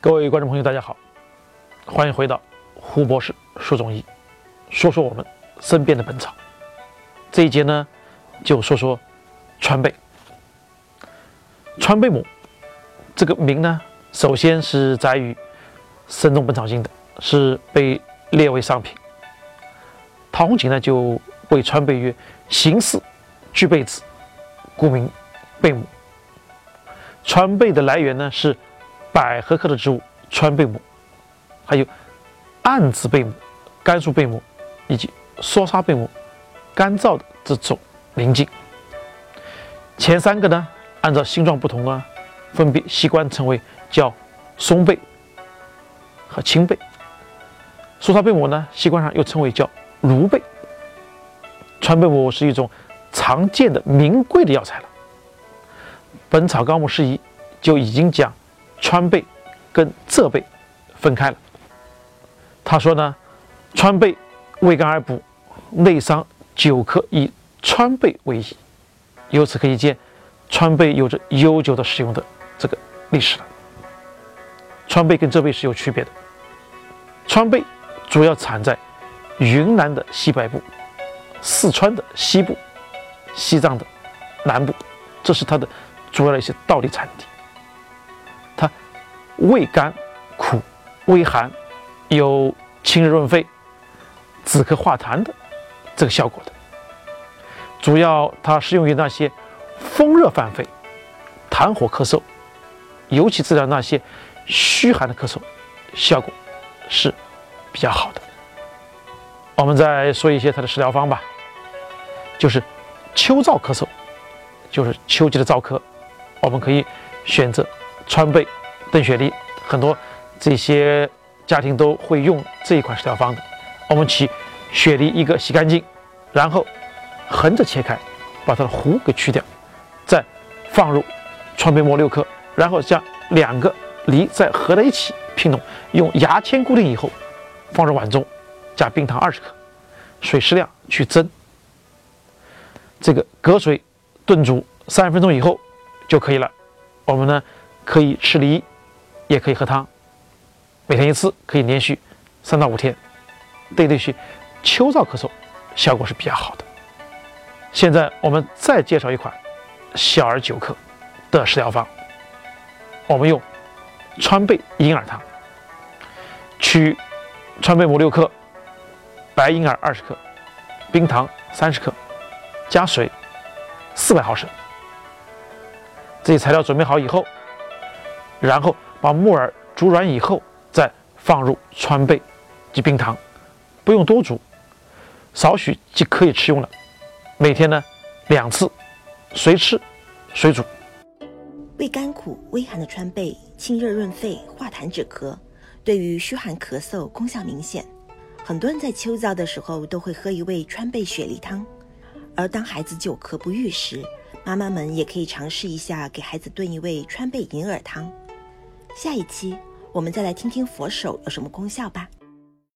[0.00, 0.96] 各位观众朋友，大家好，
[1.84, 2.40] 欢迎回到
[2.76, 4.04] 胡博士说中医，
[4.70, 5.26] 说说我们
[5.58, 6.32] 身边的本草。
[7.32, 7.84] 这一节呢，
[8.44, 8.96] 就说说
[9.58, 9.92] 川贝。
[11.80, 12.24] 川贝母
[13.16, 13.80] 这个名呢，
[14.12, 15.34] 首先是载于
[16.06, 16.88] 《神农本草经》的，
[17.18, 18.94] 是被列为上品。
[20.30, 22.14] 陶弘景呢，就为川贝曰
[22.48, 23.02] ：“形似
[23.52, 24.00] 巨贝子，
[24.76, 25.10] 故名
[25.60, 25.84] 贝母。”
[27.24, 28.56] 川贝的来源呢是。
[29.12, 30.80] 百合科的植物川贝母，
[31.64, 31.86] 还有
[32.62, 33.32] 暗紫贝母、
[33.82, 34.42] 甘肃贝母
[34.86, 36.08] 以及梭沙贝母，
[36.74, 37.78] 干燥的这种
[38.14, 38.46] 鳞茎。
[39.96, 40.68] 前三个呢，
[41.00, 42.04] 按照形状不同啊，
[42.52, 44.12] 分别习惯称为叫
[44.56, 44.98] 松贝
[46.28, 46.78] 和青贝。
[48.00, 49.68] 梭沙贝母呢，习惯上又称为叫
[50.02, 50.40] 芦贝。
[51.80, 52.70] 川贝母是一种
[53.12, 54.84] 常见的名贵的药材了，
[56.28, 57.16] 《本草纲目释疑》
[57.60, 58.32] 就已经讲。
[58.80, 59.24] 川贝
[59.72, 60.42] 跟浙贝
[60.96, 61.36] 分开了。
[62.64, 63.14] 他说呢，
[63.74, 64.16] 川贝
[64.60, 65.22] 味甘而补，
[65.70, 67.30] 内伤久咳以
[67.62, 68.56] 川贝为宜。
[69.30, 69.96] 由此可以见，
[70.48, 72.22] 川贝有着悠久的使用的
[72.58, 72.76] 这个
[73.10, 73.46] 历史了。
[74.86, 76.10] 川贝跟浙贝是有区别的。
[77.26, 77.62] 川贝
[78.08, 78.76] 主要产在
[79.38, 80.60] 云南的西北部、
[81.42, 82.56] 四川的西部、
[83.34, 83.86] 西藏的
[84.44, 84.74] 南部，
[85.22, 85.68] 这是它的
[86.10, 87.24] 主要的一些道地产地。
[89.38, 89.92] 味甘
[90.36, 90.60] 苦，
[91.06, 91.50] 微寒，
[92.08, 93.46] 有清热润肺、
[94.44, 95.32] 止咳化痰的
[95.96, 96.52] 这个效果的。
[97.80, 99.30] 主要它适用于那些
[99.78, 100.66] 风热犯肺、
[101.50, 102.20] 痰火咳嗽，
[103.08, 104.00] 尤其治疗那些
[104.46, 105.38] 虚寒的咳嗽，
[105.94, 106.32] 效果
[106.88, 107.14] 是
[107.72, 108.20] 比较好的。
[109.54, 111.22] 我们再说一些它的食疗方吧，
[112.38, 112.62] 就是
[113.14, 113.86] 秋燥咳嗽，
[114.70, 115.80] 就是秋季的燥咳，
[116.40, 116.84] 我们可以
[117.24, 117.64] 选择
[118.06, 118.46] 川贝。
[118.90, 119.32] 炖雪梨，
[119.66, 119.96] 很多
[120.40, 121.08] 这些
[121.46, 123.42] 家庭都会用这一款食疗方的。
[123.88, 124.28] 我们取
[124.72, 125.82] 雪梨一个洗干净，
[126.32, 126.66] 然后
[127.28, 127.98] 横着切开，
[128.44, 129.42] 把它的核给去掉，
[130.06, 130.24] 再
[130.70, 131.04] 放入
[131.56, 133.74] 川贝末六克，然后将两个
[134.06, 135.60] 梨再合在一起拼拢，
[135.92, 137.10] 用牙签固定以后，
[137.72, 138.24] 放入碗中，
[138.74, 139.46] 加冰糖二十克，
[140.20, 141.28] 水适量去蒸。
[143.00, 143.80] 这个隔水
[144.26, 145.58] 炖煮三十分钟以后
[146.08, 146.50] 就可以了。
[147.04, 147.42] 我们呢
[147.84, 148.62] 可以吃梨。
[149.28, 149.86] 也可以喝汤，
[150.86, 151.98] 每天一次，可以连续
[152.42, 152.96] 三到五天，
[153.76, 154.14] 对这些
[154.62, 155.30] 秋燥咳嗽
[155.76, 156.64] 效果是比较好的。
[157.70, 159.32] 现在我们再介绍一款
[159.94, 160.74] 小儿久咳
[161.30, 161.86] 的食疗方，
[163.06, 163.40] 我们用
[164.18, 165.20] 川贝银耳汤，
[166.58, 166.96] 取
[167.60, 168.30] 川贝母六克，
[169.34, 170.16] 白银耳二十克，
[170.90, 171.92] 冰糖三十克，
[172.70, 173.10] 加水
[173.94, 174.48] 四百毫升。
[176.24, 177.26] 这些材料准备好以后，
[178.40, 178.74] 然后。
[179.00, 180.42] 把木耳煮软以后，
[180.72, 182.20] 再放入川贝
[182.72, 183.16] 及冰糖，
[183.84, 184.40] 不用多煮，
[185.34, 186.68] 少许即可以吃用了。
[187.36, 187.82] 每天呢
[188.28, 188.70] 两次，
[189.34, 189.80] 随吃
[190.34, 190.62] 随煮。
[191.78, 195.36] 味甘苦微寒的川贝，清热润肺、化痰止咳，
[195.84, 197.84] 对于虚寒咳嗽功效明显。
[198.44, 201.64] 很多人在秋燥的时候都会喝一味川贝雪梨汤，
[202.34, 204.02] 而当孩子久咳不愈时，
[204.42, 208.10] 妈妈们也可以尝试一下给孩子炖一味川贝银耳汤。
[209.00, 209.56] 下一期
[209.92, 212.10] 我们再来听听佛手有什么功效吧。